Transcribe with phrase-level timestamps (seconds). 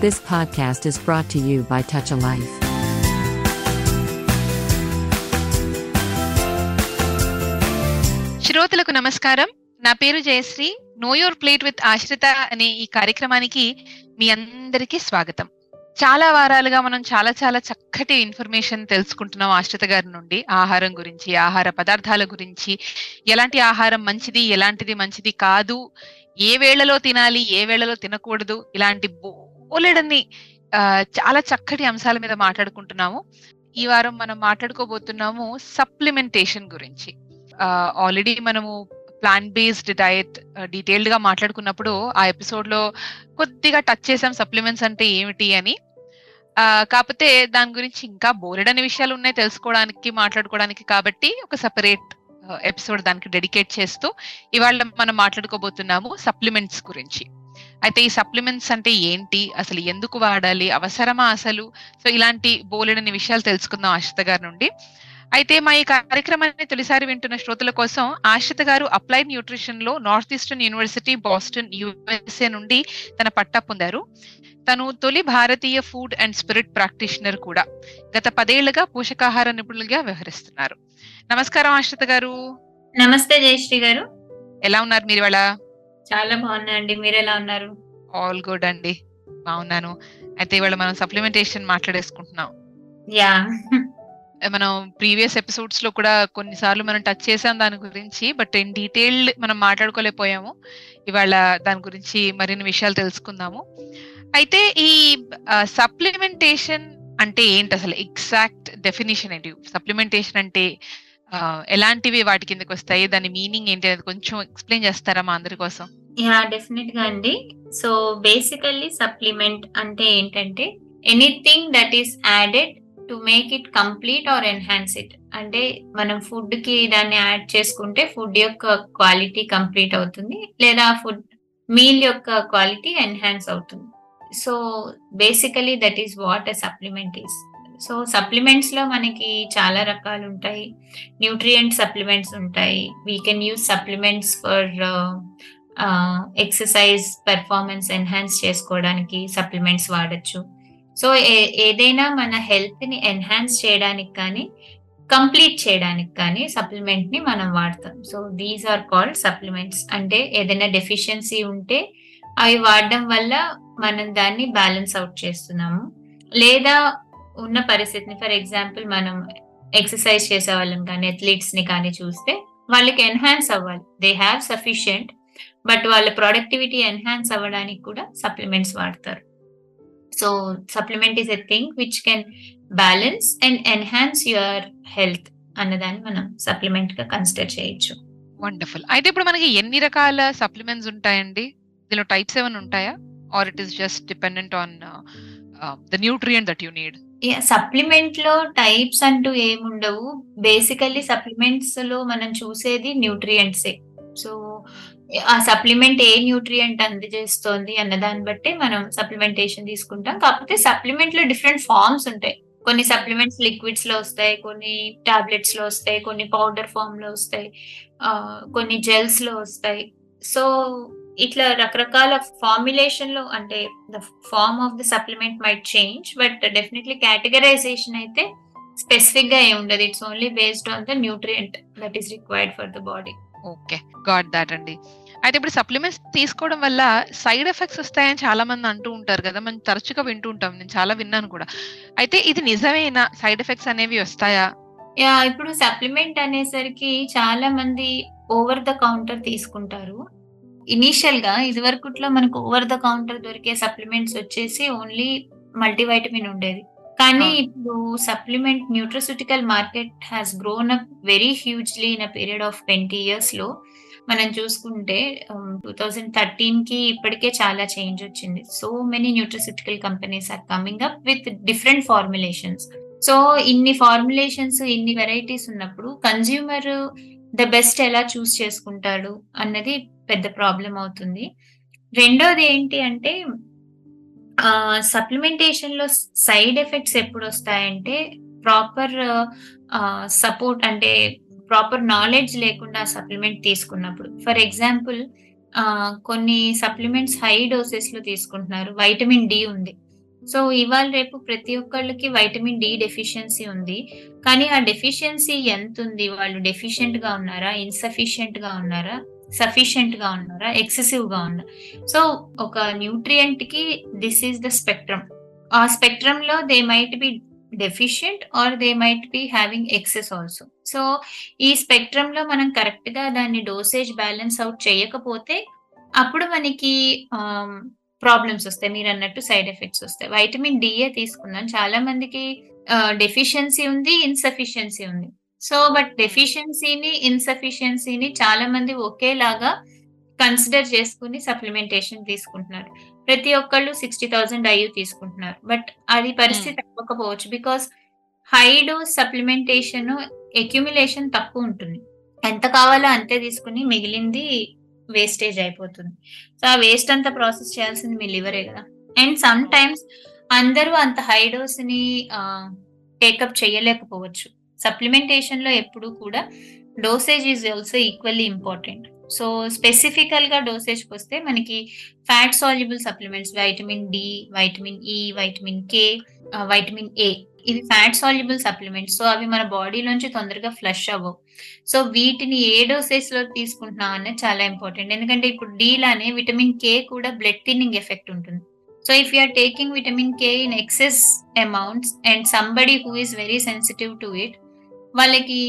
[0.00, 2.52] This podcast is brought to you by Touch a Life.
[8.44, 9.48] శ్రోతలకు నమస్కారం.
[9.82, 10.78] నా పేరు Jayashree.
[10.98, 13.76] Know your plate with Ashritha అనే ఈ కార్యక్రమానికి
[14.18, 15.48] మీ అందరికీ స్వాగతం.
[16.04, 20.46] చాలా వారాలుగా మనం చాలా చాలా చక్కటి ఇన్ఫర్మేషన్ తెలుసుకుంటున్నాం ఆశ్రిత గారి నుండి.
[20.50, 22.78] ఆహారం గురించి ఆహార పదార్థాల గురించి
[23.28, 25.90] ఎలాంటి ఆహారం మంచిది ఎలాంటిది మంచిది కాదు
[26.38, 29.08] ఏ వేళలో తినాలి ఏ వేళలో తినకూడదు ఇలాంటి
[29.70, 30.20] బోలెడన్ని
[31.18, 33.24] చాలా చక్కటి అంశాల మీద మాట్లాడుకుంటున్నాము.
[33.76, 37.10] ఈ వారం మనం మాట్లాడుకోబోతున్నాము సప్లిమెంటేషన్ గురించి.
[37.96, 38.72] ఆల్రెడీ మనము
[39.22, 42.82] ప్లాన్ బేస్డ్ డయట్ డీటెయిల్డ్గా మాట్లాడుకున్నప్పుడు ఆ ఎపిసోడ్లో
[43.38, 45.74] కొద్దిగా టచ్ చేసాం సప్లిమెంట్స్ అంటే ఏమిటి అని.
[46.92, 52.08] కాకపోతే దాని గురించి ఇంకా బోలెడని విషయాలు ఉన్నాయి తెలుసుకోవడానికి మాట్లాడుకోవడానికి కాబట్టి ఒక సపరేట్
[52.62, 54.08] ఎపిసోడ్ దానికి డెడికేట్ చేస్తూ
[54.54, 57.24] ఇవాళ మనం మాట్లాడుకోబోతున్నాము సప్లిమెంట్స్ గురించి.
[57.82, 59.50] అయితే ఈ సప్లిమెంట్స్ అంటే ఏంటి?
[59.56, 60.70] అసలు ఎందుకు వాడాలి?
[60.70, 61.72] అవసరమా అసలు?
[62.02, 64.70] సో ఇలాంటి బోలెడని విషయాలు తెలుసుకుందాం ఆశ్రిత గారి నుండి.
[65.34, 71.14] అయితే మా ఈ కార్యక్రమాన్ని తొలిసారి వింటున్న శ్రోతల కోసం ఆశ్రిత గారు applied న్యూట్రిషన్లో north eastern university
[71.14, 72.84] Boston USA నుండి
[73.20, 74.06] తన పట్టా పొందారు.
[74.72, 77.64] తను తొలి భారతీయ ఫుడ్ అండ్ స్పిరిట్ ప్రాక్టీషనర్ కూడా.
[78.18, 80.76] గత పదేళ్ళుగా పోషకాహార నిపుణులుగా వ్యవహరిస్తున్నారు.
[81.30, 82.58] నమస్కారం ఆశ్రిత గారు.
[82.98, 84.04] నమస్తే జయశ్రీ గారు.
[84.64, 85.56] ఎలా ఉన్నారు మీరు ఇవాళ
[86.14, 87.76] చాలా బాగున్నా అండి మీరు ఎలా ఉన్నారు?
[88.14, 89.00] ఆల్ గుడ్ అండి.
[89.28, 89.98] బాగున్నాను.
[90.38, 92.48] అయితే ఇవాళ మనం సప్లిమెంటేషన్ మాట్లాడేసుకుంటున్నాం.
[93.14, 93.46] యా.
[94.48, 100.54] మనం ప్రీవియస్ ఎపిసోడ్స్లో కూడా కొన్నిసార్లు మనం టచ్ చేసాం దాని గురించి బట్ ఇన్ డీటెయిల్డ్ మనం మాట్లాడుకోలేకపోయాము.
[101.08, 103.76] ఇవాళ దాని గురించి మరిన్ని విషయాలు తెలుసుకుందాము.
[104.34, 105.24] అయితే ఈ
[105.64, 107.94] సప్లిమెంటేషన్ అంటే ఏంటి అసలు?
[107.94, 109.54] ఎగ్జాక్ట్ డెఫినేషన్ ఏంటి?
[109.74, 110.78] సప్లిమెంటేషన్ అంటే
[111.68, 113.06] ఎలాంటివి వాటి కిందకి వస్తాయి?
[113.06, 113.86] దాని మీనింగ్ ఏంటి?
[113.86, 115.88] అనేది కొంచెం ఎక్స్ప్లెయిన్ చేస్తారా మా అందరి కోసం?
[116.18, 117.34] యా డెఫినెట్గా అండి.
[117.80, 117.90] సో
[118.26, 120.66] బేసికల్లీ సప్లిమెంట్ అంటే ఏంటంటే
[121.12, 122.72] anything that is added
[123.08, 125.14] to make it complete or enhance it.
[125.38, 125.62] అంటే
[125.98, 131.22] మనం ఫుడ్కి దాన్ని యాడ్ చేసుకుంటే ఫుడ్ యొక్క క్వాలిటీ కంప్లీట్ అవుతుంది లేదా ఫుడ్
[131.68, 133.88] మీల్ యొక్క క్వాలిటీ ఎన్హాన్స్ అవుతుంది.
[134.42, 134.52] So
[135.22, 137.38] basically that is what a supplement is.
[137.86, 140.66] So సప్లిమెంట్స్లో మనకి చాలా రకాలు ఉంటాయి.
[141.22, 142.82] న్యూట్రియంట్ సప్లిమెంట్స్ ఉంటాయి.
[143.06, 144.70] We can use supplements for
[146.44, 150.40] exercise performance enhance చేసుకోవడానికి సప్లిమెంట్స్ వాడచ్చు.
[150.96, 151.08] సో
[151.66, 154.44] ఏదైనా మన హెల్త్ని ఎన్హాన్స్ చేయడానికి కానీ
[155.10, 157.94] కంప్లీట్ చేయడానికి కానీ సప్లిమెంట్ని మనం వాడతాం.
[158.10, 161.78] So these are called supplements అంటే ఏదైనా డెఫిషియన్సీ ఉంటే
[162.44, 163.34] అవి వాడడం వల్ల
[163.84, 165.82] మనం దాన్ని బ్యాలెన్స్ అవుట్ చేస్తున్నాము.
[166.32, 166.74] లేదా
[167.44, 169.16] ఉన్న పరిస్థితిని ఫర్ ఎగ్జాంపుల్ మనం
[169.80, 172.32] ఎక్సర్సైజ్ చేసే వాళ్ళని కానీ అథ్లీట్స్ని కానీ చూస్తే
[172.70, 173.84] వాళ్ళకి ఎన్హాన్స్ అవ్వాలి.
[174.02, 175.10] దే హ్యావ్ సఫిషియంట్
[175.64, 179.22] బట్ వాళ్ళ ప్రొడక్టివిటీ ఎన్హాన్స్ అవ్వడానికి కూడా సప్లిమెంట్స్ వాడతారు.
[180.20, 180.28] So
[180.76, 182.24] supplement is a thing which can
[182.82, 184.64] balance and enhance your
[184.96, 185.28] health
[185.58, 187.94] అన్నదాన్ని మనం సప్లిమెంట్గా కన్సిడర్ చేయొచ్చు.
[188.40, 188.84] వండర్ఫుల్.
[188.90, 191.46] అయితే ఇప్పుడు మనకి ఎన్ని రకాల సప్లిమెంట్స్ ఉంటాయండి?
[191.90, 192.92] దీనిలో టైప్స్ ఏమైనా ఉంటాయా?
[193.34, 194.74] Or it is just dependent on
[195.92, 196.98] the nutrient that you need?
[197.52, 200.06] సప్లిమెంట్లో types అంటూ ఏముండవు.
[200.38, 203.72] బేసికల్లీ సప్లిమెంట్స్లో మనం చూసేది న్యూట్రియంట్సే.
[204.22, 204.30] సో
[205.32, 210.16] ఆ సప్లిమెంట్ ఏ న్యూట్రియంట్ అందజేస్తోంది అన్న దాన్ని బట్టి మనం సప్లిమెంటేషన్ తీసుకుంటాం.
[210.24, 212.36] కాకపోతే సప్లిమెంట్లో డిఫరెంట్ ఫార్మ్స్ ఉంటాయి.
[212.66, 214.74] కొన్ని సప్లిమెంట్స్ లిక్విడ్స్లో వస్తాయి కొన్ని
[215.08, 217.48] టాబ్లెట్స్లో వస్తాయి కొన్ని పౌడర్ ఫామ్లో వస్తాయి
[218.56, 219.84] కొన్ని జెల్స్లో వస్తాయి.
[220.22, 220.42] సో
[221.26, 223.58] ఇట్లా రకరకాల ఫార్ములేషన్లో అంటే
[223.94, 224.00] the
[224.30, 228.24] form of the supplement might change but definitely categorization అయితే
[228.84, 229.82] స్పెసిఫిక్గా ఏమి ఉండదు.
[229.88, 233.14] It's only based on the nutrient that is required for the body
[233.52, 233.76] okay
[234.08, 234.74] got that అండి.
[235.24, 239.40] అయితే ఇప్పుడు సప్లిమెంట్స్ తీసుకోవడం వల్ల సైడ్ ఎఫెక్ట్స్ వస్తాయని చాలా మంది అంటూ ఉంటారు కదా.
[239.40, 240.58] మనం తరచుగా వింటూ ఉంటాం.
[240.58, 241.46] నేను చాలా విన్నాను కూడా.
[241.98, 243.10] అయితే ఇది నిజమేనా?
[243.22, 244.46] సైడ్ ఎఫెక్ట్స్ అనేవి వస్తాయా?
[244.98, 250.06] యా ఇప్పుడు సప్లిమెంట్ అనేసరికి చాలా మంది ఓవర్ ద కౌంటర్ తీసుకుంటారు.
[250.68, 256.62] ఇనీషియల్గా ఇది వరకుట్లో మనకు ఓవర్ ద కౌంటర్ దొరికే సప్లిమెంట్స్ వచ్చేసి ఓన్లీ మల్టీవైటమిన్ ఉండేది.
[257.00, 257.28] కానీ.
[257.30, 263.62] ఇప్పుడు supplement nutraceutical market has grown up very hugely in a period of twenty ఇయర్స్లో.
[264.08, 264.98] మనం చూసుకుంటే
[265.64, 268.42] టూ థౌజండ్ థర్టీన్కి ఇప్పటికే చాలా చేంజ్ వచ్చింది.
[268.52, 272.66] So many nutraceutical companies are coming up with different formulations
[273.06, 273.14] so
[273.52, 276.70] ఇన్ని ఫార్ములేషన్స్ ఇన్ని వెరైటీస్ ఉన్నప్పుడు కన్జ్యూమర్
[277.34, 279.74] ద బెస్ట్ ఎలా చూస్ చేసుకుంటాడు అన్నది
[280.10, 281.24] పెద్ద ప్రాబ్లం అవుతుంది.
[281.92, 283.12] రెండోది ఏంటి అంటే
[284.92, 285.86] సప్లిమెంటేషన్లో
[286.16, 287.96] సైడ్ ఎఫెక్ట్స్ ఎప్పుడు వస్తాయంటే
[288.44, 288.94] ప్రాపర్
[290.06, 290.92] సపోర్ట్ అంటే
[291.50, 294.10] ప్రాపర్ నాలెడ్జ్ లేకుండా సప్లిమెంట్ తీసుకున్నప్పుడు.
[294.26, 295.00] ఫర్ ఎగ్జాంపుల్
[296.08, 298.72] కొన్ని సప్లిమెంట్స్ హై డోసెస్లో తీసుకుంటున్నారు.
[298.80, 299.72] వైటమిన్ డి ఉంది.
[300.22, 303.78] సో ఇవాళ రేపు ప్రతి ఒక్కళ్ళకి వైటమిన్ డి డెఫిషియన్సీ ఉంది.
[304.26, 306.06] కానీ ఆ డెఫిషియన్సీ ఎంత ఉంది?
[306.18, 307.52] వాళ్ళు డెఫిషియెంట్గా ఉన్నారా?
[307.64, 308.96] ఇన్సఫిషియెంట్గా ఉన్నారా?
[309.38, 310.48] సఫిషియెంట్గా ఉన్నారా?
[310.62, 311.48] ఎక్సెసివ్గా ఉన్నారా
[311.92, 312.00] సో
[312.46, 313.64] ఒక న్యూట్రియంట్కి
[314.04, 315.04] దిస్ ఈస్ ద స్పెక్ట్రమ్
[315.58, 317.10] ఆ స్పెక్ట్రమ్లో they might be
[317.52, 321.00] deficient or they might be having excess also so
[321.40, 325.38] ఈ స్పెక్ట్రమ్లో మనం కరెక్ట్గా దాన్ని డోసేజ్ బ్యాలెన్స్ అవుట్ చేయకపోతే
[325.94, 326.74] అప్పుడు మనకి
[327.18, 327.52] um,
[328.02, 328.72] ప్రాబ్లమ్స్ వస్తాయి.
[328.72, 330.10] మీరు అన్నట్టు సైడ్ ఎఫెక్ట్స్ వస్తాయి.
[330.10, 331.44] వైటమిన్ డిఏ తీసుకున్నాం.
[331.46, 332.22] చాలా మందికి
[333.02, 335.08] డెఫిషియన్సీ ఉంది ఇన్సఫిషియన్సీ ఉంది.
[335.42, 339.52] సో బట్ డెఫిషియన్సీని ఇన్సఫిషియన్సీని చాలా మంది ఒకేలాగా
[340.18, 342.70] కన్సిడర్ చేసుకుని సప్లిమెంటేషన్ తీసుకుంటున్నారు.
[343.06, 345.38] ప్రతి ఒక్కళ్ళు సిక్స్టీ థౌసండ్ ఐయు తీసుకుంటున్నారు.
[345.50, 347.26] బట్ అది పరిస్థితి తప్పకపోవచ్చు.
[347.36, 347.64] Because
[348.32, 349.90] high dose supplementation
[350.42, 351.78] accumulation తక్కువ ఉంటుంది.
[352.22, 354.24] ఎంత కావాలో అంతే తీసుకుని మిగిలింది
[354.88, 355.92] వేస్టేజ్ అయిపోతుంది.
[356.40, 358.62] సో ఆ వేస్ట్ అంతా ప్రాసెస్ చేయాల్సింది మీ లివరే కదా.
[359.00, 359.82] అండ్ సమ్ టైమ్స్
[360.38, 361.82] అందరూ అంత హై డోస్ని
[363.00, 364.28] టేకప్ చేయలేకపోవచ్చు
[364.64, 366.20] సప్లిమెంటేషన్లో ఎప్పుడు కూడా
[366.84, 368.86] dosage is also equally important.
[369.16, 369.26] So
[369.56, 371.58] స్పెసిఫికల్గా dosage వస్తే మనకి
[372.10, 375.86] fat soluble supplements vitamin D vitamin E vitamin K
[376.52, 377.10] vitamin A
[377.50, 378.96] ఇవి ఫ్యాట్ సాల్యుబుల్ సప్లిమెంట్స్.
[378.98, 381.16] సో అవి మన బాడీలోంచి తొందరగా ఫ్లష్ అవ్వవు.
[381.70, 384.92] సో వీటిని ఏ డోసెస్లో తీసుకుంటున్నాం అనేది చాలా ఇంపార్టెంట్.
[384.96, 388.42] ఎందుకంటే ఇప్పుడు డి లానే విటమిన్ కే కూడా బ్లడ్ థిన్నింగ్ ఎఫెక్ట్ ఉంటుంది.
[388.84, 391.00] So if you're taking vitamin K in excess
[391.46, 394.36] amounts and somebody who is very sensitive to it
[394.96, 395.40] వాళ్ళకి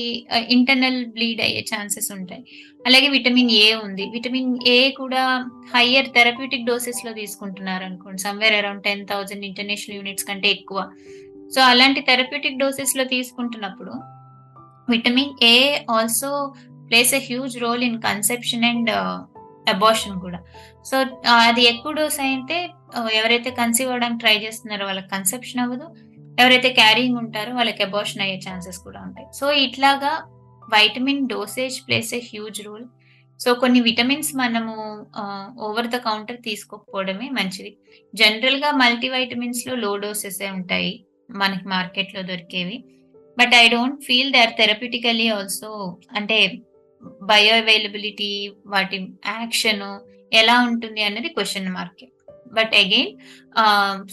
[0.49, 2.43] ఇంటర్నల్ బ్లీడ్ అయ్యే ఛాన్సెస్ ఉంటాయి.
[2.87, 4.05] అలాగే విటమిన్ ఏ ఉంది.
[4.09, 5.23] విటమిన్ ఏ కూడా
[5.75, 10.89] హయ్యర్ థెరప్యూటిక్ డోసెస్లో తీసుకుంటున్నారు అనుకోండి somewhere around ten thousand international units కంటే ఎక్కువ.
[11.55, 13.91] సో అలాంటి థెరప్యూటిక్ డోసెస్లో తీసుకుంటున్నప్పుడు
[14.89, 16.53] vitamin A also
[16.89, 18.89] plays a huge role in conception and
[19.69, 20.39] abortion కూడా.
[20.83, 20.97] సో
[21.31, 22.69] అది ఎక్కువ డోస్ అయితే
[23.13, 25.87] ఎవరైతే కన్సీవ్ అవ్వడానికి ట్రై చేస్తున్నారో వాళ్ళకి కన్సెప్షన్ అవ్వదు.
[26.39, 29.27] ఎవరైతే క్యారింగ్ ఉంటారో వాళ్ళకి అబార్షన్ అయ్యే ఛాన్సెస్ కూడా ఉంటాయి.
[29.33, 30.27] సో ఇట్లాగా
[30.73, 32.85] vitamin dosage plays a huge role
[33.39, 34.73] so కొన్ని విటమిన్స్ మనము
[35.59, 37.77] ఓవర్ ద కౌంటర్ తీసుకోకపోవడమే మంచిది.
[38.15, 42.83] జనరల్గా మల్టీ వైటమిన్స్లో లో డోసెస్ ఉంటాయి మనకి మార్కెట్లో దొరికేవి.
[43.39, 46.61] But I don't feel they are therapeutically also అంటే
[47.21, 49.99] బయో అవైలబిలిటీ వాటి యాక్షన్
[50.33, 52.20] ఎలా ఉంటుంది అన్నది question market
[52.57, 53.11] but again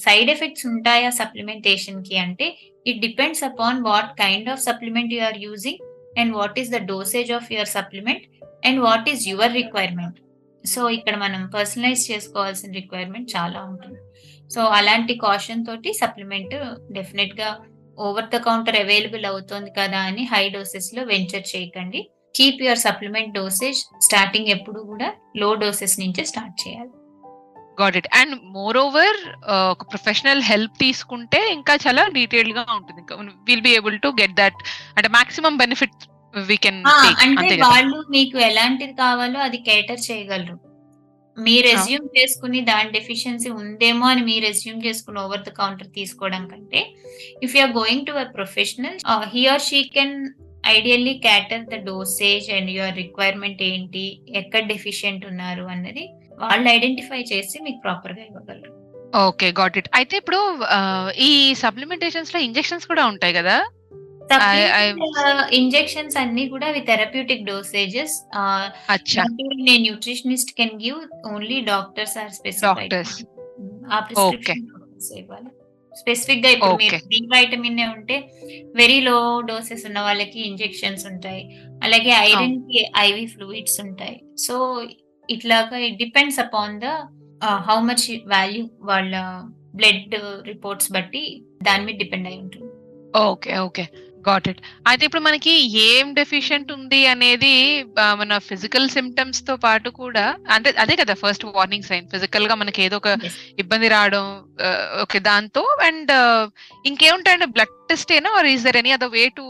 [0.04, 2.48] side effects ఉంటాయా సప్లిమెంటేషన్కి అంటే
[2.90, 5.82] it depends upon what kind of supplement you are using
[6.20, 8.24] and what is the dosage of your supplement
[8.68, 10.18] and what is your requirement.
[10.64, 14.00] So ఇక్కడ మనం personalise చేసుకోవాల్సిన requirement చాలా ఉంటుంది.
[14.54, 16.54] So అలాంటి caution తోటి సప్లిమెంట్
[16.96, 17.50] డెఫినెట్గా
[18.06, 22.00] ఓవర్ ద కౌంటర్ అవైలబుల్ అవుతుంది కదా అని హై డోసెస్లో వెంచర్ చేయకండి.
[22.36, 25.08] Keep your supplement dosage starting ఎప్పుడు కూడా
[25.42, 26.92] లో డోసెస్ నుంచే స్టార్ట్ చేయాలి.
[27.80, 29.18] Got it and moreover
[29.72, 33.02] ఒక ప్రొఫెషనల్ హెల్ప్ తీసుకుంటే ఇంకా చాలా డీటెయిల్డ్గా ఉంటుంది.
[33.48, 34.60] Will be able to get that
[34.96, 35.98] అంటే మాక్సిమం బెనిఫిట్
[36.34, 36.80] వి కెన్
[37.24, 40.56] అంటే వాళ్ళు మీకు ఎలాంటిది కావాలో అది కేటర్ చేయగలరు.
[41.36, 46.80] మీ రెజ్యూమ్ చేసుకుని దాని డెఫిషియన్సీ ఉందేమో అని మీ రెజ్యూమ్ చేసుకుని ఓవర్ ద కౌంటర్ తీసుకోవడం కంటే
[47.44, 48.96] if you are going to a professional
[49.34, 50.16] he or she can
[50.70, 54.04] ideally cater the dosage and your requirement ఏంటి
[54.40, 56.04] ఎక్కడ డెఫిషియెంట్ ఉన్నారు అన్నది
[56.40, 58.72] వాళ్ళు ఐడెంటిఫై చేసి మీకు ప్రాపర్గా ఇవ్వగలరు.
[59.16, 60.58] ఓకే గాట్ ఇట్ అయితే ఇప్పుడు
[61.18, 63.64] ఈ సప్లిమెంటేషన్స్లో ఇంజెక్షన్స్ కూడా ఉంటాయి కదా?
[65.52, 68.22] ఇంజెక్షన్స్ అన్ని కూడా అవి therapeutic dosages
[69.78, 72.94] nutritionist can give only doctors are specific
[75.92, 78.16] స్పెసిఫిక్గా ఇప్పుడు మీరు డి వైటమిన్ ఉంటే
[78.74, 81.42] వెరీ లో డోసెస్ ఉన్న వాళ్ళకి ఇంజెక్షన్స్ ఉంటాయి.
[81.84, 84.22] అలాగే ఐరన్కి ఐవి ఫ్లూయిడ్స్ ఉంటాయి.
[84.36, 84.54] సో
[85.28, 86.88] ఇట్లాగా it depends upon the
[87.68, 89.12] how much value వాళ్ళ
[89.74, 90.14] బ్లడ్
[90.46, 91.24] రిపోర్ట్స్ బట్టి
[91.62, 92.68] దాని మీద డిపెండ్ అయి ఉంటుంది.
[93.24, 93.84] ఓకే ఓకే
[94.28, 95.52] గాట్ ఇట్ అయితే ఇప్పుడు మనకి
[95.84, 97.52] ఏం డెఫిషియెంట్ ఉంది అనేది
[98.20, 103.12] మన ఫిజికల్ సిమ్టమ్స్తో పాటు కూడా అంటే అదే కదా ఫస్ట్ వార్నింగ్ సైన్ ఫిజికల్గా మనకి ఏదో ఒక
[103.62, 104.26] ఇబ్బంది రావడం
[105.04, 106.12] ఓకే దాంతో అండ్
[106.90, 107.48] ఇంకేముంటాయండి?
[107.56, 108.32] బ్లడ్ టెస్ట్ ఏనా?
[108.38, 109.46] Or is there any other way to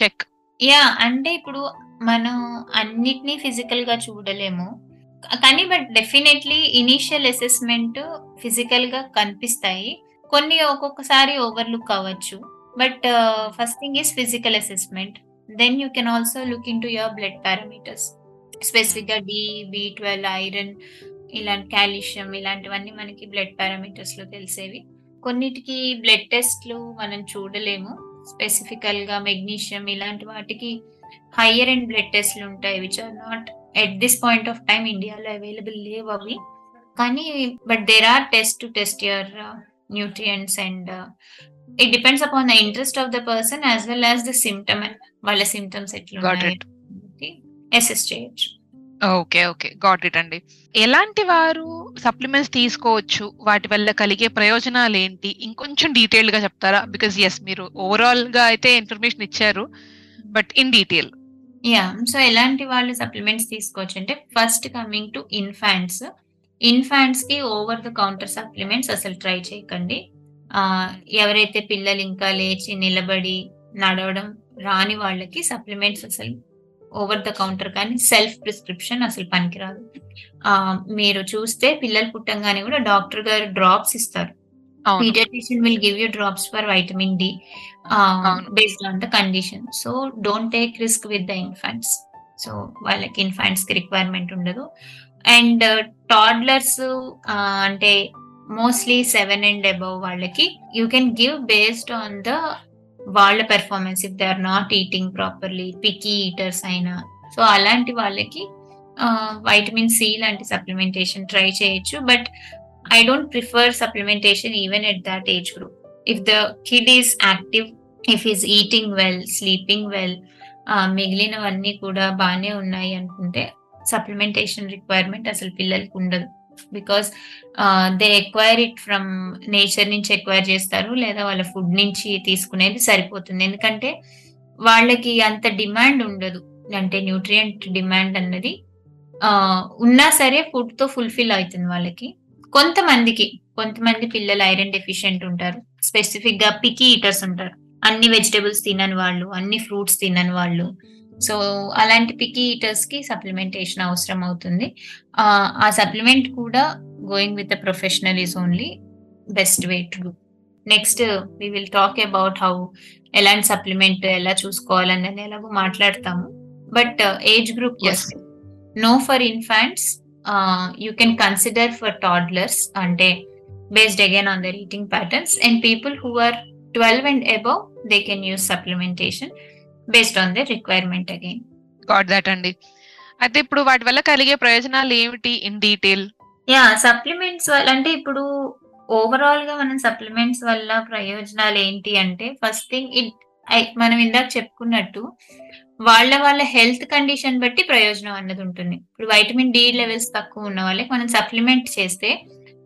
[0.00, 0.24] check
[0.60, 1.60] yeah అంటే ఇప్పుడు
[2.04, 4.90] మనం అన్నిటినీ ఫిజికల్గా చూడలేము.
[5.34, 8.00] కానీ బట్ డెఫినెట్లీ ఇనీషియల్ అసెస్మెంట్
[8.42, 10.02] ఫిజికల్గా కనిపిస్తాయి.
[10.30, 12.38] కొన్ని ఒక్కొక్కసారి ఓవర్లుక్ అవ్వచ్చు.
[12.78, 13.02] But
[13.48, 15.18] first thing is physical assessment.
[15.50, 18.06] Then you can also look into your blood parameters.
[18.62, 20.74] స్పెసిఫిక్గా డి బి ట్వెల్వ్ ఐరన్
[21.32, 24.84] ఇలాంటి కాల్షియం ఇలాంటివన్నీ మనకి బ్లడ్ పారామీటర్స్లో తెలిసేవి.
[25.22, 27.92] కొన్నిటికి బ్లడ్ టెస్ట్లు మనం చూడలేము.
[28.28, 30.80] స్పెసిఫికల్గా మెగ్నీషియం ఇలాంటి వాటికి
[31.38, 35.84] హయ్యర్ అండ్ బ్లడ్ టెస్ట్లు ఉంటాయి which are not at this point of time ఇండియాలో అవైలబుల్
[35.84, 36.36] లేవు అవి.
[36.98, 39.30] కానీ but there are test to test your
[39.92, 40.90] nutrients and
[41.80, 44.84] it depends upon the interest of the person as well as the symptom
[45.24, 46.64] వాళ్ళ symptoms ఎట్లా Got it.
[47.76, 48.64] Assess చేయొచ్చు.
[49.06, 49.72] Okay okay.
[49.86, 50.42] Got it అండి.
[50.76, 53.32] ఎలాంటి వారు supplements తీసుకోవచ్చు?
[53.40, 55.36] వాటి వల్ల కలిగే ప్రయోజనాలు ఏంటి?
[55.40, 56.80] ఇంకొంచెం డీటెయిల్డ్గా చెప్తారా?
[56.84, 59.68] బికాస్ ఎస్ మీరు ఓవరాల్గా అయితే ఇన్ఫర్మేషన్ ఇచ్చారు.
[60.36, 61.10] But in detail.
[61.74, 66.04] Yeah so ఎలాంటి వాళ్ళు సప్లిమెంట్స్ తీసుకోవచ్చు అంటే ఫస్ట్ కమింగ్ టు ఇన్ఫాంట్స్.
[66.60, 69.98] ఇన్ఫాంట్స్కి ఓవర్ ద కౌంటర్ సప్లిమెంట్స్ అసలు ట్రై చేయకండి.
[71.22, 73.38] ఎవరైతే పిల్లలు ఇంకా లేచి నిలబడి
[73.82, 74.26] నడవడం
[74.66, 76.34] రాని వాళ్ళకి సప్లిమెంట్స్ అసలు
[77.02, 79.82] ఓవర్ ద కౌంటర్ కానీ సెల్ఫ్ ప్రిస్క్రిప్షన్ అసలు పనికిరాదు.
[80.98, 84.32] మీరు చూస్తే పిల్లలు పుట్టంగానే కూడా డాక్టర్ గారు డ్రాప్స్ ఇస్తారు.
[85.00, 87.24] Pediatrician will give you drops for vitamin D
[87.90, 88.50] uh, అవును.
[88.54, 89.62] based on the condition.
[89.82, 89.90] So
[90.26, 91.90] don't take risk with the infants.
[92.42, 92.52] So
[92.86, 94.62] వాళ్ళకి ఇన్ఫాంట్స్కి రిక్వైర్మెంట్ ఉండదు
[95.34, 95.62] అండ్
[96.12, 96.78] టాడ్లర్స్
[97.66, 97.92] అంటే
[98.58, 100.46] మోస్ట్లీ సెవెన్ అండ్ అబౌవ్ వాళ్ళకి
[100.78, 102.32] you can give based on the
[103.00, 106.94] వాళ్ళ performance if they are not eating properly picky eaters అయినా
[107.36, 108.42] so అలాంటి వాళ్ళకి
[109.48, 112.28] vitamin C లాంటి సప్లిమెంటేషన్ ట్రై చేయొచ్చు but
[112.90, 115.72] I don't prefer supplementation even at that age group.
[116.06, 117.66] If the kid is active,
[118.04, 120.14] if he's eating well, sleeping well,
[120.96, 123.42] మిగిలినవన్నీ కూడా బాగానే ఉన్నాయి అనుకుంటే
[123.90, 126.28] సప్లిమెంటేషన్ రిక్వైర్మెంట్ అసలు పిల్లలకి ఉండదు.
[126.76, 127.08] Because
[128.00, 129.10] they acquire it from
[129.54, 133.42] nature నుంచి ఎక్వైర్ చేస్తారు లేదా వాళ్ళ ఫుడ్ నుంచి తీసుకునేది సరిపోతుంది.
[133.48, 133.90] ఎందుకంటే
[134.58, 136.40] వాళ్ళకి అంత డిమాండ్ ఉండదు.
[136.80, 138.52] అంటే న్యూట్రియంట్ డిమాండ్ అన్నది
[139.86, 142.08] ఉన్నా సరే ఫుడ్తో ఫుల్ఫిల్ అవుతుంది వాళ్ళకి.
[142.54, 145.62] కొంతమందికి కొంతమంది పిల్లలు ఐరన్ డెఫిషియెంట్ ఉంటారు.
[145.82, 147.50] స్పెసిఫిక్గా పికీ ఈటర్స్ ఉంటారు.
[147.84, 150.76] అన్ని వెజిటబుల్స్ తినని వాళ్ళు అన్ని ఫ్రూట్స్ తినని వాళ్ళు.
[151.20, 151.38] సో
[151.76, 154.76] అలాంటి పికీ ఈటర్స్కి సప్లిమెంటేషన్ అవసరం అవుతుంది.
[155.16, 158.78] ఆ, సప్లిమెంట్ కూడా going with the professional is only
[159.30, 160.12] best way to do.
[160.66, 161.02] Next
[161.38, 162.66] we will talk about how
[163.14, 166.28] ఎలాంటి సప్లిమెంట్ ఎలా చూసుకోవాలన్నది ఎలాగో మాట్లాడతాము.
[166.74, 167.86] But age group.
[168.78, 170.03] No for infants
[170.78, 173.08] you can consider for toddlers అంటే
[173.70, 176.36] based again on their eating patterns and people who are
[176.74, 179.32] twelve and above they can use supplementation
[179.88, 181.40] based on their requirement again
[181.88, 182.52] got that అండి.
[183.20, 186.04] అయితే ఇప్పుడు వాటి వల్ల కలిగే ప్రయోజనాలు ఏమిటి in detail
[186.48, 188.22] yeah supplements వల్ల అంటే ఇప్పుడు
[188.88, 193.12] ఓవరాల్గా మనం సప్లిమెంట్స్ వల్ల ప్రయోజనాలు ఏంటి అంటే ఫస్ట్ థింగ్ ఇట్
[193.76, 195.02] మనం ఇందాక చెప్పుకున్నట్టు
[195.80, 198.76] వాళ్ళ వాళ్ళ హెల్త్ కండిషన్ బట్టి ప్రయోజనం అన్నది ఉంటుంది.
[198.76, 202.10] ఇప్పుడు వైటమిన్ డి లెవెల్స్ తక్కువ ఉన్న వాళ్ళకి మనం సప్లిమెంట్ చేస్తే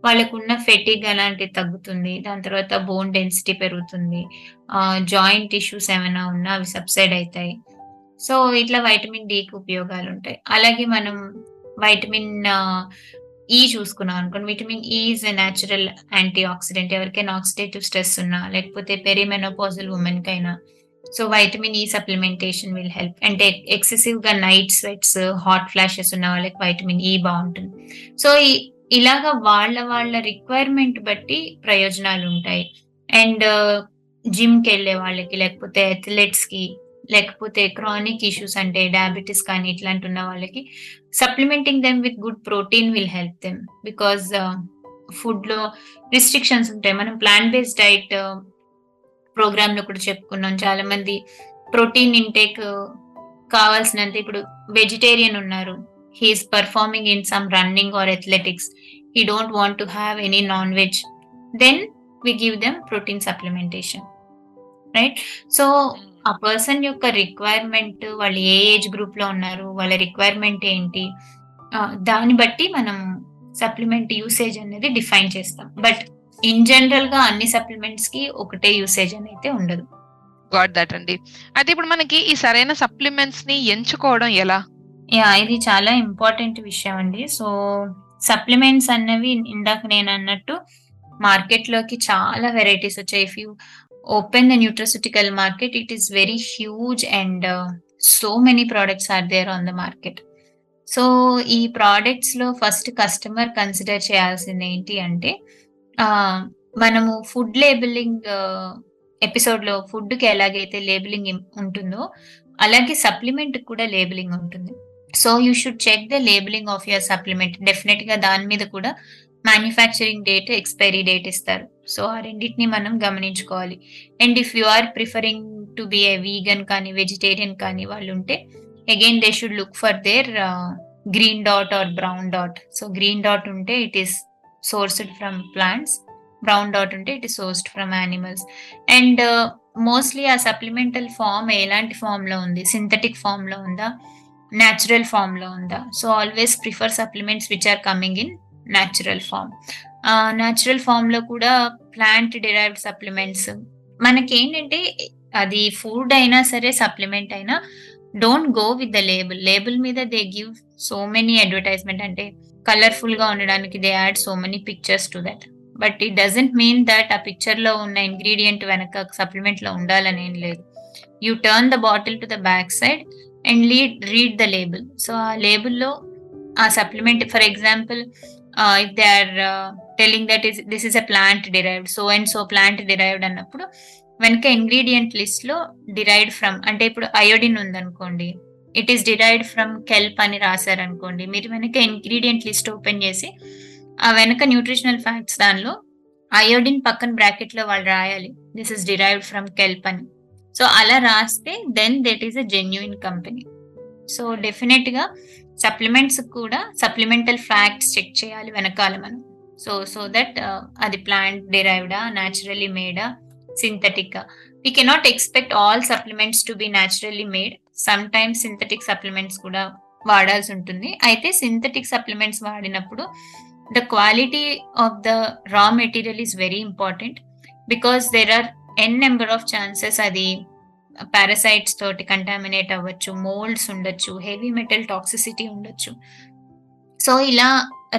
[0.05, 2.13] వాళ్ళకు ఉన్న ఫెటిగ్ అలాంటివి తగ్గుతుంది.
[2.27, 4.23] దాని తర్వాత బోన్ డెన్సిటీ పెరుగుతుంది.
[5.15, 7.55] జాయింట్ ఇష్యూస్ ఏమైనా ఉన్నా అవి సబ్సైడ్ అవుతాయి.
[8.21, 10.39] సో ఇట్లా వైటమిన్ డికి ఉపయోగాలు ఉంటాయి.
[10.57, 11.17] అలాగే మనం
[11.85, 12.33] వైటమిన్
[13.51, 14.47] ఈ చూసుకున్నాం అనుకోండి.
[14.53, 15.89] Vitamin E is a natural
[16.55, 20.53] antioxidant ఎవరికైనా ఆక్సిడేటివ్ స్ట్రెస్ ఉన్నా లేకపోతే perimenopausal ఉమెన్కైనా
[21.17, 23.47] so vitamin E supplementation will help అంటే
[23.77, 27.73] ఎక్సెసివ్గా నైట్ స్వెట్స్ హాట్ ఫ్లాషెస్ ఉన్న వాళ్ళకి వైటమిన్ e ఈ బాగుంటుంది.
[28.23, 28.31] సో
[28.99, 32.65] ఇలాగా వాళ్ళ వాళ్ళ రిక్వైర్మెంట్ బట్టి ప్రయోజనాలు ఉంటాయి.
[33.09, 33.47] అండ్
[34.25, 36.65] జిమ్ uh, కి వెళ్ళే వాళ్ళకి లేకపోతే అథ్లెట్స్కి
[37.15, 40.61] లేకపోతే క్రానిక్ ఇష్యూస్ అంటే డయాబెటీస్ కానీ ఇట్లాంటి ఉన్న వాళ్ళకి
[41.21, 44.27] supplementing them with good protein will help them because
[45.21, 45.61] ఫుడ్లో
[46.15, 46.97] రిస్ట్రిక్షన్స్ ఉంటాయి.
[47.01, 48.13] మనం ప్లాంట్ బేస్డ్ డైట్
[49.39, 50.55] ప్రోగ్రామ్లో కూడా చెప్పుకున్నాం.
[50.65, 51.15] చాలా మంది
[51.75, 52.61] ప్రోటీన్ ఇంటేక్
[53.55, 54.41] కావాల్సినంత ఇప్పుడు
[54.71, 55.77] వెజిటేరియన్ ఉన్నారు.
[56.17, 58.69] He is performing in some running or athletics
[59.17, 60.99] he don't want to have any non veg
[61.65, 61.81] then
[62.23, 64.07] we give them protein supplementation
[64.97, 65.19] right
[65.57, 65.65] so
[66.29, 71.05] ఆ పర్సన్ యొక్క రిక్వైర్మెంట్ వాళ్ళు ఏ ఏజ్ గ్రూప్లో ఉన్నారు వాళ్ళ రిక్వైర్మెంట్ ఏంటి
[72.09, 72.97] దాన్ని బట్టి మనం
[73.61, 75.69] సప్లిమెంట్ యూసేజ్ అనేది డిఫైన్ చేస్తాం.
[75.85, 76.03] బట్
[76.39, 79.85] ఇన్ జనరల్గా అన్ని సప్లిమెంట్స్కి ఒకటే యూసేజ్ అని అయితే ఉండదు.
[80.53, 81.15] గాట్ దట్ అండి.
[81.57, 84.59] అయితే ఇప్పుడు మనకి ఈ సరైన సప్లిమెంట్స్ని ఎంచుకోవడం ఎలా?
[85.15, 87.29] యా ఇది చాలా ఇంపార్టెంట్ విషయం అండి.
[87.29, 87.47] సో
[88.23, 90.55] సప్లిమెంట్స్ అన్నవి ఇందాక నేను అన్నట్టు
[91.21, 93.25] మార్కెట్లోకి చాలా వెరైటీస్ వచ్చాయి.
[93.25, 93.57] If you
[94.19, 97.47] open the nutraceutical market it is very huge and
[98.01, 100.21] so many products are there on the market
[100.89, 101.03] so
[101.59, 105.33] ఈ ప్రోడక్ట్స్లో ఫస్ట్ కస్టమర్ కన్సిడర్ చేయాల్సింది ఏంటి అంటే
[106.83, 108.27] మనము ఫుడ్ లేబులింగ్
[109.23, 111.31] ఎపిసోడ్లో ఫుడ్కి ఎలాగైతే లేబులింగ్
[111.63, 112.03] ఉంటుందో
[112.65, 114.73] అలాగే సప్లిమెంట్ కూడా లేబులింగ్ ఉంటుంది.
[115.23, 117.57] So you should check the labelling of your supplement.
[117.69, 118.91] డెఫినెట్గా దాని మీద కూడా
[119.49, 121.67] మ్యానుఫ్యాక్చరింగ్ డేట్ ఎక్స్పైరీ డేట్ ఇస్తారు.
[121.95, 123.77] సో ఆ రెండింటిని మనం గమనించుకోవాలి.
[124.25, 128.37] And if you are preferring to be a vegan కానీ వెజిటేరియన్ కానీ వాళ్ళు ఉంటే
[128.95, 130.31] again they should look for their
[131.17, 132.59] green dot or brown dot.
[132.79, 134.17] So green dot ఉంటే it is
[134.71, 135.97] sourced from plants
[136.45, 138.45] brown dot ఉంటే it is sourced from animals
[138.91, 139.23] and
[139.89, 142.63] mostly ఆ supplemental form ఎలాంటి ఫామ్లో ఉంది?
[142.65, 143.89] Synthetic ఫామ్లో ఉందా?
[144.53, 145.81] Natural ఫామ్లో ఉందా?
[145.99, 148.33] So always prefer supplements which are coming in
[148.69, 149.53] natural form
[150.37, 151.53] natural ఫామ్లో కూడా
[151.95, 153.49] ప్లాంట్ డిరైవ్డ్ సప్లిమెంట్స్
[154.01, 154.79] మనకి ఏంటంటే
[155.35, 157.55] అది ఫుడ్ అయినా సరే సప్లిమెంట్ అయినా
[158.17, 162.25] don't go with the label label మీద they give so many advertisement అంటే
[162.69, 165.45] కలర్ఫుల్గా ఉండడానికి they add so many pictures to that
[165.77, 170.63] but it doesn't mean that ఆ పిక్చర్లో ఉన్న ఇంగ్రీడియంట్ వెనక సప్లిమెంట్లో ఉండాలని ఏం లేదు.
[171.23, 173.03] You turn the bottle to the back side
[173.45, 175.91] and lead read the label so ఆ లేబుల్లో
[176.59, 178.01] ఆ supplement for example
[178.85, 179.33] if they are
[179.99, 183.65] telling that is this is a plant derived so and so plant derived అన్నప్పుడు
[184.21, 185.57] వెనక ingredient లిస్ట్లో
[185.93, 188.29] derived from అంటే ఇప్పుడు iodine ఉందనుకోండి
[188.77, 193.31] it is derived from kelp అని రాశారు అనుకోండి మీరు వెనక ఇంగ్రీడియంట్ లిస్ట్ ఓపెన్ చేసి
[194.01, 195.83] ఆ వెనక న్యూట్రిషనల్ ఫ్యాక్ట్స్ దానిలో
[196.33, 198.31] అయోడిన్ పక్కన బ్రాకెట్లో వాళ్ళు రాయాలి.
[198.57, 200.05] This is derived from kelp అని.
[200.55, 203.45] సో అలా రాస్తే then that is a genuine company
[204.09, 205.05] so డెఫినెట్గా
[205.59, 209.25] సప్లిమెంట్స్ కూడా సప్లిమెంటల్ ఫ్యాక్ట్స్ చెక్ చేయాలి వెనకాల మనం.
[209.59, 210.39] సో సో దట్
[210.83, 213.07] అది ప్లాంట్ డిరైవ్డా naturally Meda
[213.61, 214.17] synthetic
[214.65, 217.57] we cannot expect all supplements to be naturally made
[218.17, 219.63] sometimes synthetic supplements కూడా
[220.07, 220.91] వాడాల్సి ఉంటుంది.
[221.03, 223.05] అయితే సింథటిక్ సప్లిమెంట్స్ వాడినప్పుడు
[223.77, 224.45] the quality
[224.85, 225.15] of the
[225.57, 227.19] raw material is very important
[227.69, 228.49] because there are
[228.85, 230.29] N number of chances అది
[231.15, 235.91] parasites తోటి contaminate అవ్వచ్చు moulds ఉండొచ్చు heavy metal toxicity ఉండొచ్చు.
[237.01, 237.51] సో ఇలా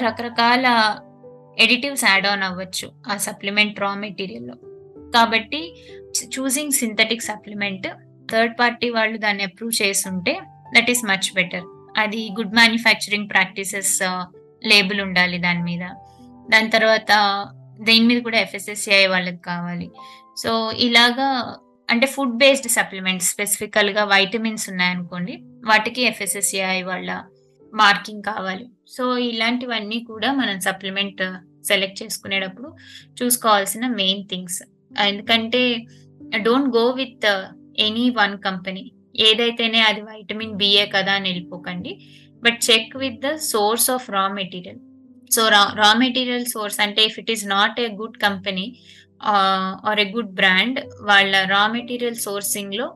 [0.06, 0.66] రకరకాల
[1.58, 4.58] ఎడిటివ్స్ యాడ్ ఆన్ అవ్వచ్చు ఆ సప్లిమెంట్ రా మెటీరియల్లో
[5.16, 5.62] కాబట్టి
[6.36, 7.88] choosing synthetic supplement
[8.32, 10.34] third party వాళ్ళు దాన్ని అప్రూవ్ చేస్తుంటే
[10.76, 11.66] దట్ ఈస్ మచ్ బెటర్
[11.98, 13.96] అది గుడ్ మ్యానుఫ్యాక్చరింగ్ ప్రాక్టీసెస్
[14.64, 15.84] లేబుల్ ఉండాలి దాని మీద.
[16.50, 17.12] దాని తర్వాత
[17.80, 19.88] దీని మీద కూడా ఎఫ్ఎస్ఎస్సిఐ వాళ్ళకి కావాలి.
[20.38, 20.52] సో
[20.88, 21.28] ఇలాగా
[21.90, 27.12] అంటే ఫుడ్ బేస్డ్ సప్లిమెంట్స్ స్పెసిఫికల్గా వైటమిన్స్ ఉన్నాయనుకోండి వాటికి ఎఫ్ఎస్ఎస్సిఐ వాళ్ళ
[27.74, 28.66] మార్కింగ్ కావాలి.
[28.88, 31.24] సో ఇలాంటివన్నీ కూడా మనం సప్లిమెంట్
[31.70, 32.70] సెలెక్ట్ uh, చేసుకునేటప్పుడు
[33.20, 34.60] చూసుకోవాల్సిన మెయిన్ థింగ్స్
[35.08, 35.62] ఎందుకంటే
[36.46, 37.28] don't go with
[37.80, 38.92] any one company.
[39.16, 41.92] ఏదైతేనే అది వైటమిన్ బిఏ కదా అని వెళ్ళిపోకండి.
[42.44, 44.80] But check with the source of raw material
[45.32, 48.66] so raw raw material source అంటే if it is not a good company
[49.90, 52.88] or a good brand వాళ్ళ raw material సోర్సింగ్లో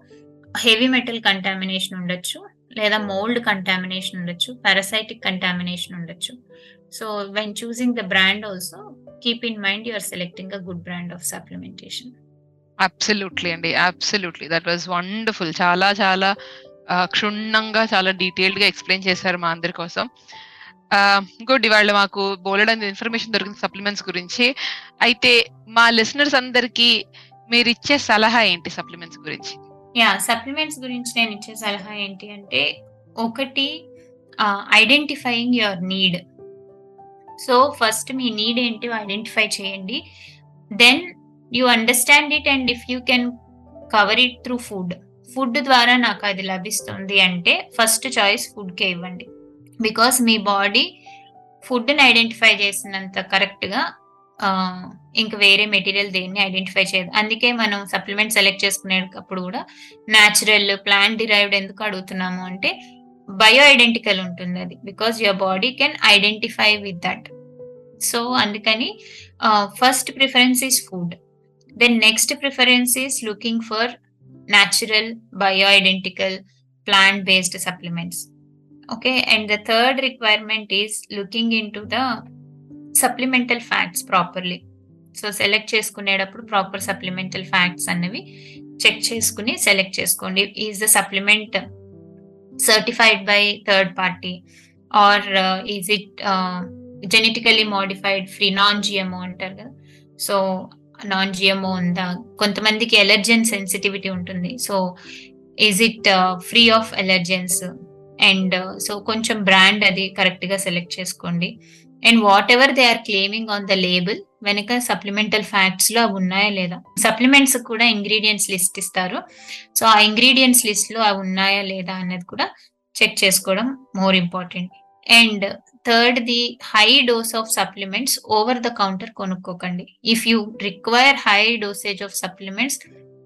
[0.58, 2.39] heavy metal contamination ఉండొచ్చు.
[2.78, 4.52] లేదా mould contamination ఉండొచ్చు.
[4.65, 6.34] Parasitic contamination ఉండొచ్చు.
[6.93, 7.06] So
[7.38, 8.80] when choosing the brand also
[9.24, 12.12] keep in mind you are selecting a good brand of supplementation
[12.79, 16.29] absolutely అండి absolutely that was wonderful చాలా చాలా
[17.15, 20.05] క్షుణ్ణంగా చాలా డీటెయిల్డ్గా ఎక్స్ప్లెయిన్ చేశారు మా అందరి కోసం.
[21.49, 24.47] గుడ్ ఇవాళ మాకు బోలెడంత ఇన్ఫర్మేషన్ దొరికింది సప్లిమెంట్స్ గురించి.
[25.01, 25.31] అయితే
[25.77, 26.89] మా లిసనర్స్ అందరికి
[27.51, 29.53] మీరు ఇచ్చే సలహా ఏంటి సప్లిమెంట్స్ గురించి?
[30.01, 32.62] యా సప్లిమెంట్స్ గురించి నేను ఇచ్చే సలహా ఏంటి అంటే
[33.17, 33.67] ఒకటి
[34.81, 36.19] identifying your need
[37.45, 39.97] so first me need ఏంటి ఐడెంటిఫై చేయండి.
[40.71, 41.01] Then
[41.51, 43.27] you understand it and if you can
[43.95, 44.93] cover it through food
[45.34, 49.25] food ద్వారా నాకు అది లభిస్తుంది అంటే ఫస్ట్ చాయిస్ ఫుడ్కే ఇవ్వండి.
[49.79, 50.86] బికాస్ మీ బాడీ
[51.63, 53.82] ఫుడ్ని ఐడెంటిఫై చేసినంత కరెక్ట్గా
[55.21, 57.10] ఇంక వేరే మెటీరియల్ దేన్ని ఐడెంటిఫై చేయదు.
[57.19, 59.62] అందుకే మనం సప్లిమెంట్ సెలెక్ట్ చేసుకునేటప్పుడు కూడా
[60.15, 62.69] న్యాచురల్ ప్లాంట్ డిరైవ్డ్ ఎందుకు అడుగుతున్నాము అంటే
[63.29, 64.75] బయో ఐడెంటికల్ ఉంటుంది అది.
[64.89, 67.27] Because your body can identify with that
[68.12, 68.89] so అందుకని
[69.82, 71.13] first preference is food
[71.81, 73.91] then next preference is looking for
[74.55, 75.05] natural
[75.41, 76.33] bioidentical
[76.88, 78.21] plant-based based supplements
[78.93, 82.03] okay and the third requirement is looking into the
[83.01, 84.59] supplemental facts properly.
[85.19, 88.21] So select చేసుకునేటప్పుడు proper supplemental facts అనేవి
[88.83, 90.43] check చేసుకుని select చేసుకోండి.
[90.65, 91.57] Is the supplement
[92.67, 94.33] certified by third party
[94.91, 95.27] or
[95.75, 96.15] is it
[97.13, 99.73] genetically modified free non GMO అంటారు కదా.
[100.25, 100.36] So
[101.11, 102.07] non GMO ఉందా?
[102.41, 104.51] కొంతమందికి allergen sensitivity ఉంటుంది.
[104.65, 104.75] So
[105.67, 106.09] is it
[106.49, 107.61] free of allergens
[108.29, 111.49] and so కొంచెం brand అది కరెక్ట్గా సెలెక్ట్ చేసుకోండి.
[112.03, 112.19] And
[112.55, 116.77] whatever they are claiming on the label వెనక సప్లిమెంటల్ ఫ్యాక్ట్స్లో అవి ఉన్నాయా లేదా?
[117.05, 119.19] సప్లిమెంట్స్ కూడా ఇంగ్రీడియంట్స్ లిస్ట్ ఇస్తారు.
[119.79, 122.47] సో ఆ ఇంగ్రీడియంట్స్ లిస్ట్లో అవి ఉన్నాయా లేదా అనేది కూడా
[122.95, 123.67] చెక్ చేసుకోవడం
[123.99, 124.73] more important
[125.19, 125.45] and
[125.86, 126.41] third the
[126.72, 129.86] high dose of supplements over the counter కొనుక్కోకండి.
[130.13, 132.80] If you require high dosage of supplements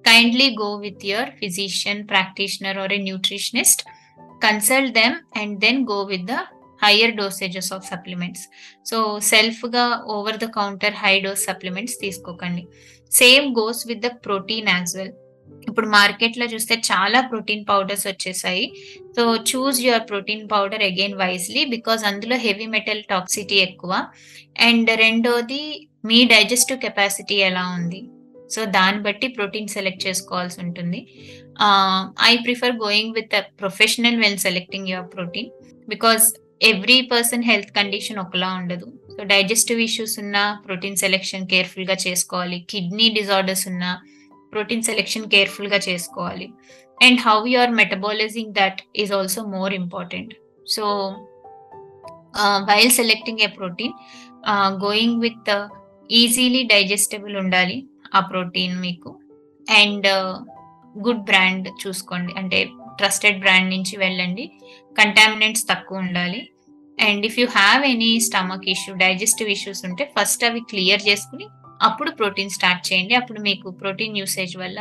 [0.06, 3.82] kindly go with your physician practitioner or a nutritionist
[4.46, 6.36] consult them and then go with the
[6.86, 8.44] higher dosages of supplements
[8.90, 8.98] so
[9.32, 12.64] సెల్ఫ్గా over the counter high dose supplements తీసుకోకండి.
[13.12, 15.16] Same goes with the protein as well
[15.70, 18.66] ఇప్పుడు మార్కెట్లో చూస్తే చాలా protein powders వచ్చేసాయి.
[19.16, 23.94] So choose your protein powder again wisely because అందులో heavy metal toxicity ఎక్కువ.
[24.68, 25.62] And రెండోది
[26.12, 28.02] మీ డైజెస్టివ్ కెపాసిటీ ఎలా ఉంది?
[28.56, 31.00] సో దాన్ని బట్టి ప్రోటీన్ సెలెక్ట్ చేసుకోవాల్సి ఉంటుంది.
[32.32, 35.50] I prefer going with professional when selecting your protein
[35.94, 36.28] because
[36.70, 38.88] every person health condition ఒకలా ఉండదు.
[39.16, 42.60] సో డైజెస్టివ్ ఇష్యూస్ ఉన్న ప్రోటీన్ సెలెక్షన్ కేర్ఫుల్గా చేసుకోవాలి.
[42.72, 43.86] కిడ్నీ డిజార్డర్స్ ఉన్న
[44.52, 46.50] ప్రోటీన్ సెలెక్షన్ కేర్ఫుల్గా చేసుకోవాలి
[47.04, 50.34] and how you are metabolising that is also more important
[50.68, 51.16] so
[52.58, 53.94] while selecting a protein
[54.86, 55.70] going with
[56.12, 59.20] easily digestible ఉండాలి ఆ ప్రోటీన్ మీకు.
[59.70, 60.08] అండ్
[61.08, 64.52] గుడ్ బ్రాండ్ చూసుకోండి అంటే ట్రస్టెడ్ బ్రాండ్ నుంచి వెళ్ళండి
[64.98, 66.50] కంటామినెంట్స్ తక్కువ ఉండాలి
[67.00, 71.48] and if you have any stomach issue digestive issues ఉంటే ఫస్ట్ అవి క్లియర్ చేసుకుని
[71.82, 73.16] అప్పుడు ప్రోటీన్ స్టార్ట్ చేయండి.
[73.16, 74.80] అప్పుడు మీకు ప్రోటీన్ యూసేజ్ వల్ల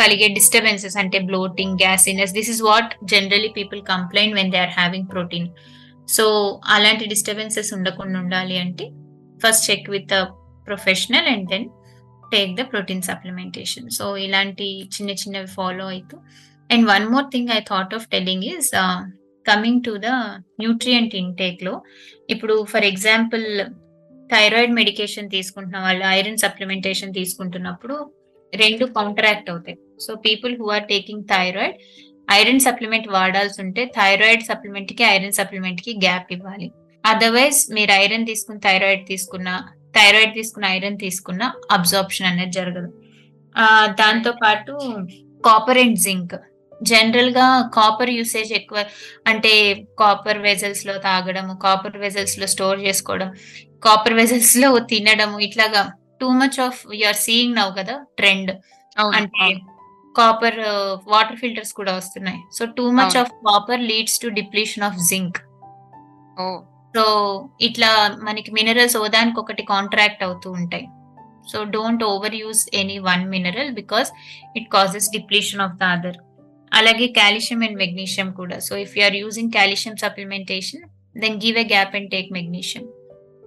[0.00, 5.08] కలిగే డిస్టర్బెన్సెస్ అంటే bloating gassiness this is what generally people complaint when they are having
[5.08, 5.48] protein
[6.08, 6.24] so
[6.66, 8.86] అలాంటి డిస్టర్బెన్సెస్ ఉండకుండా ఉండాలి అంటే
[9.40, 10.14] first check with
[10.66, 11.66] professional and then
[12.32, 16.16] take the protein supplementation so ఇలాంటి చిన్న చిన్నవి ఫాలో అవుతూ
[16.70, 18.70] and one more thing I thought of telling is
[19.46, 20.10] coming to the
[20.60, 21.82] nutrient ఇంటేక్లో
[22.30, 23.46] ఇప్పుడు for example
[24.32, 27.96] thyroid medication తీసుకుంటున్న వాళ్ళు ఐరన్ సప్లిమెంటేషన్ తీసుకుంటున్నప్పుడు
[28.52, 29.76] రెండు counteract అవుతాయి.
[30.04, 31.76] So people who are taking thyroid
[32.38, 36.68] iron supplement వాడాల్సి ఉంటే థైరాయిడ్ సప్లిమెంట్కి ఐరన్ సప్లిమెంట్కి గ్యాప్ ఇవ్వాలి.
[37.04, 39.48] అదర్వైజ్ మీరు ఐరన్ తీసుకున్న థైరాయిడ్ తీసుకున్న
[39.96, 41.42] థైరాయిడ్ తీసుకున్న ఐరన్ తీసుకున్న
[41.76, 42.90] అబ్జార్ప్షన్ అనేది జరగదు.
[44.00, 44.72] దాంతో పాటు
[45.46, 46.36] కాపర్ అండ్ జింక్
[46.90, 48.78] జనరల్గా కాపర్ యూసేజ్ ఎక్కువ
[49.30, 49.52] అంటే
[50.02, 53.30] కాపర్ వెజల్స్లో తాగడము కాపర్ వెజల్స్లో స్టోర్ చేసుకోవడం
[53.82, 55.82] కాపర్ వెజల్స్లో తినడము ఇట్లాగా
[56.20, 58.50] too much of you're seeing now కదా ట్రెండ్
[59.18, 59.46] అంటే
[60.14, 60.58] కాపర్
[61.12, 62.40] వాటర్ ఫిల్టర్స్ కూడా వస్తున్నాయి.
[62.56, 65.38] So too much of copper leads to depletion of zinc
[66.94, 67.04] so
[67.66, 67.90] ఇట్లా
[68.26, 70.86] మనకి మినరల్స్ ఓదానికి ఒకటి కాంట్రాక్ట్ అవుతూ ఉంటాయి.
[71.50, 74.08] So don't over use any one mineral because
[74.58, 76.18] it causes depletion of the other
[76.72, 78.56] అలాగే కాల్షియం అండ్ మెగ్నీషియం కూడా.
[78.66, 80.82] So if you are using calcium supplementation
[81.24, 82.84] then give a gap and take magnesium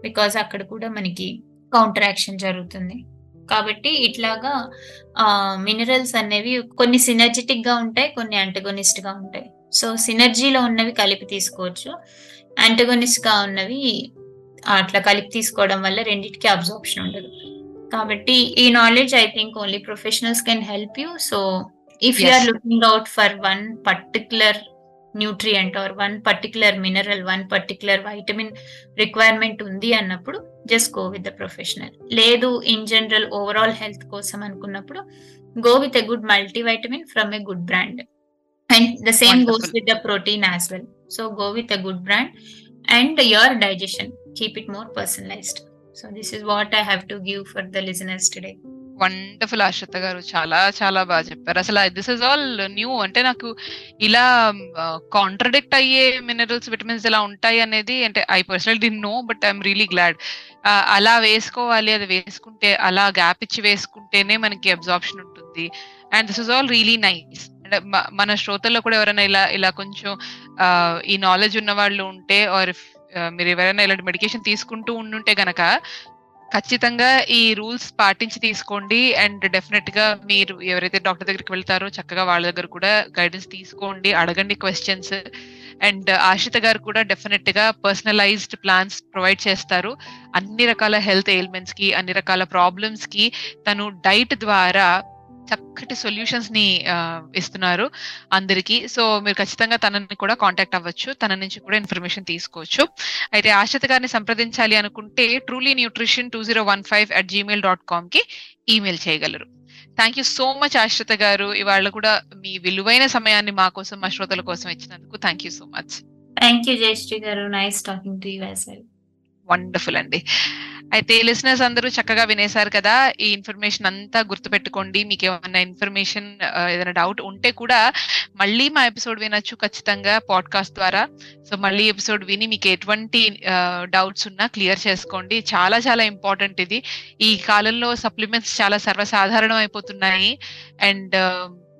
[0.05, 1.27] because అక్కడ కూడా మనకి
[1.73, 2.97] counter action జరుగుతుంది.
[3.51, 4.53] కాబట్టి ఇట్లాగా
[5.67, 9.47] minerals అనేవి కొన్ని సినర్జెటిక్గా ఉంటాయి కొన్ని అంటగోనిస్ట్గా ఉంటాయి.
[9.79, 11.91] సో సినర్జీలో ఉన్నవి కలిపి తీసుకోవచ్చు.
[12.63, 13.81] యాంటగోనిస్ట్గా ఉన్నవి
[14.79, 17.29] అట్లా కలిపి తీసుకోవడం వల్ల రెండింటికి అబ్జార్ప్షన్ ఉండదు.
[17.93, 21.39] కాబట్టి ఈ knowledge I think only professionals can help you so
[22.09, 24.59] if you are looking out for one particular
[25.21, 28.51] nutrient or one particular mineral one particular vitamin
[29.01, 30.39] requirement ఉంది అన్నప్పుడు
[30.71, 31.93] just go with the professional.
[32.19, 35.01] లేదు in general overall health కోసం అనుకున్నప్పుడు
[35.67, 38.01] go with a good multi vitamin from a good brand.
[38.69, 40.87] And the same goes with the protein as well.
[41.17, 42.31] So go with a good brand
[42.97, 44.11] and your digestion.
[44.39, 45.61] Keep it more personalised.
[45.99, 48.53] So this is what I have to give for the listeners today.
[49.03, 51.57] Wonderful Ashritha garu చాలా చాలా బాగా చెప్పారు.
[51.63, 52.45] అసలు this is all
[52.77, 53.49] new అంటే నాకు
[54.07, 54.25] ఇలా
[55.17, 59.87] contradict అయ్యే minerals vitamins ఇలా ఉంటాయి అనేది అంటే I personal D know but I'm really
[59.93, 60.17] glad
[60.97, 65.65] అలా వేసుకోవాలి అది వేసుకుంటే అలా గ్యాప్ ఇచ్చి వేసుకుంటేనే మనకి అబ్జార్ప్షన్ ఉంటుంది.
[66.15, 67.77] And this is all really nice అంటే
[68.19, 70.11] మన శ్రోతల్లో కూడా ఎవరైనా ఇలా ఇలా కొంచెం
[71.11, 72.73] ఈ నాలెడ్జ్ ఉన్న వాళ్ళు ఉంటే ఆర్
[73.35, 75.61] మీరు ఎవరైనా ఇలాంటి మెడికేషన్ తీసుకుంటూ ఉండుంటే గనక
[76.55, 79.15] ఖచ్చితంగా ఈ రూల్స్ పాటించి తీసుకోండి.
[79.15, 85.13] అండ్ డెఫినెట్గా మీరు ఎవరైతే డాక్టర్ దగ్గరికి వెళ్తారో చక్కగా వాళ్ళ దగ్గర కూడా గైడెన్స్ తీసుకోండి అడగండి క్వశ్చన్స్.
[85.81, 89.97] అండ్ ఆశిత గారు కూడా డెఫినెట్గా పర్సనలైజ్డ్ ప్లాన్స్ ప్రొవైడ్ చేస్తారు.
[90.35, 93.31] అన్ని రకాల హెల్త్ ఎయిల్మెంట్స్కి అన్ని రకాల ప్రాబ్లమ్స్కి
[93.67, 94.87] తను డైట్ ద్వారా
[95.49, 96.85] చక్కటి సొల్యూషన్స్ని
[97.35, 97.91] ఇస్తున్నారు
[98.33, 98.87] అందరికి.
[98.87, 101.13] సో మీరు ఖచ్చితంగా తనని కూడా కాంటాక్ట్ అవ్వచ్చు.
[101.13, 102.87] తన నుంచి కూడా ఇన్ఫర్మేషన్ తీసుకోవచ్చు.
[103.33, 108.23] అయితే ఆశ్రిత గారిని సంప్రదించాలి అనుకుంటే truly nutrition two zero one five at gmail dot కామ్కి
[108.69, 109.45] email చేయగలరు.
[109.97, 111.53] Thank you so much Ashritha garu.
[111.53, 115.93] ఇవాళ కూడా మీ విలువైన సమయాన్ని మా కోసం మా శ్రోతల కోసం ఇచ్చినందుకు thank you so much
[116.39, 117.47] thank you Jayashree garu.
[117.47, 118.41] Nice talking to you
[119.49, 120.25] wonderful అండి.
[120.93, 125.03] అయితే లిసనర్స్ అందరూ చక్కగా వినేశారు కదా ఈ ఇన్ఫర్మేషన్ అంతా గుర్తుపెట్టుకోండి.
[125.03, 126.27] మీకు ఏమైనా ఇన్ఫర్మేషన్
[126.69, 127.79] ఏదైనా డౌట్ ఉంటే కూడా
[128.35, 131.03] మళ్ళీ మా ఎపిసోడ్ వినొచ్చు ఖచ్చితంగా పాడ్కాస్ట్ ద్వారా.
[131.49, 133.21] సో మళ్ళీ ఎపిసోడ్ విని మీకు ఎటువంటి
[133.95, 135.37] డౌట్స్ ఉన్నా క్లియర్ చేసుకోండి.
[135.53, 136.83] చాలా చాలా ఇంపార్టెంట్ ఇది.
[137.21, 140.31] ఈ కాలంలో సప్లిమెంట్స్ చాలా సర్వసాధారణం అయిపోతున్నాయి.
[140.81, 141.15] అండ్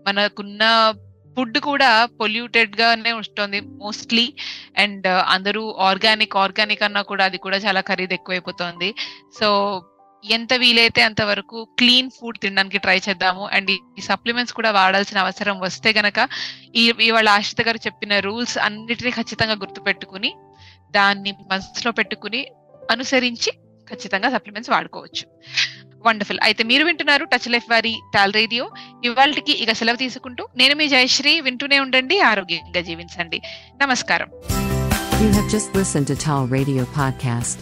[0.08, 0.94] మనకున్న
[1.36, 4.28] ఫుడ్ కూడా పొల్యూటెడ్ గానే ఉంటుంది మోస్ట్లీ
[4.84, 8.90] అండ్ uh, అందరూ ఆర్గానిక్ ఆర్గానిక్ అన్నా కూడా అది కూడా చాలా ఖరీదు ఎక్కువైపోతుంది
[9.40, 9.50] సో
[10.24, 13.44] ఎంత వీలైతే అంతవరకు క్లీన్ ఫుడ్ తినడానికి ట్రై చేద్దాము.
[13.56, 16.28] అండ్ ఈ సప్లిమెంట్స్ కూడా వాడాల్సిన అవసరం వస్తే గనక
[16.76, 20.32] ఈ ఇవాళ ఆశిత గారు చెప్పిన రూల్స్ అన్నిటినీ ఖచ్చితంగా గుర్తుపెట్టుకుని
[20.96, 22.42] దాన్ని మనసులో పెట్టుకుని
[22.90, 23.52] అనుసరించి
[23.88, 25.26] ఖచ్చితంగా సప్లిమెంట్స్ వాడుకోవచ్చు.
[26.08, 28.66] వండర్ఫుల్ అయితే మీరు వింటున్నారు టచ్ లైఫ్ వారి టాల్ రేడియో
[29.06, 33.40] ఇవాళకి ఇక సెలవు తీసుకుంటూ నేను మీ జయశ్రీ వింటూనే ఉండండి ఆరోగ్యంగా జీవించండి
[33.84, 34.30] నమస్కారం
[35.18, 37.58] You have just listened to Tall Radio Podcast.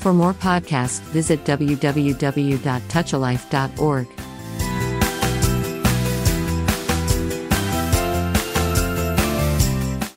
[0.00, 4.06] For more podcasts, visit www.touchalife.org.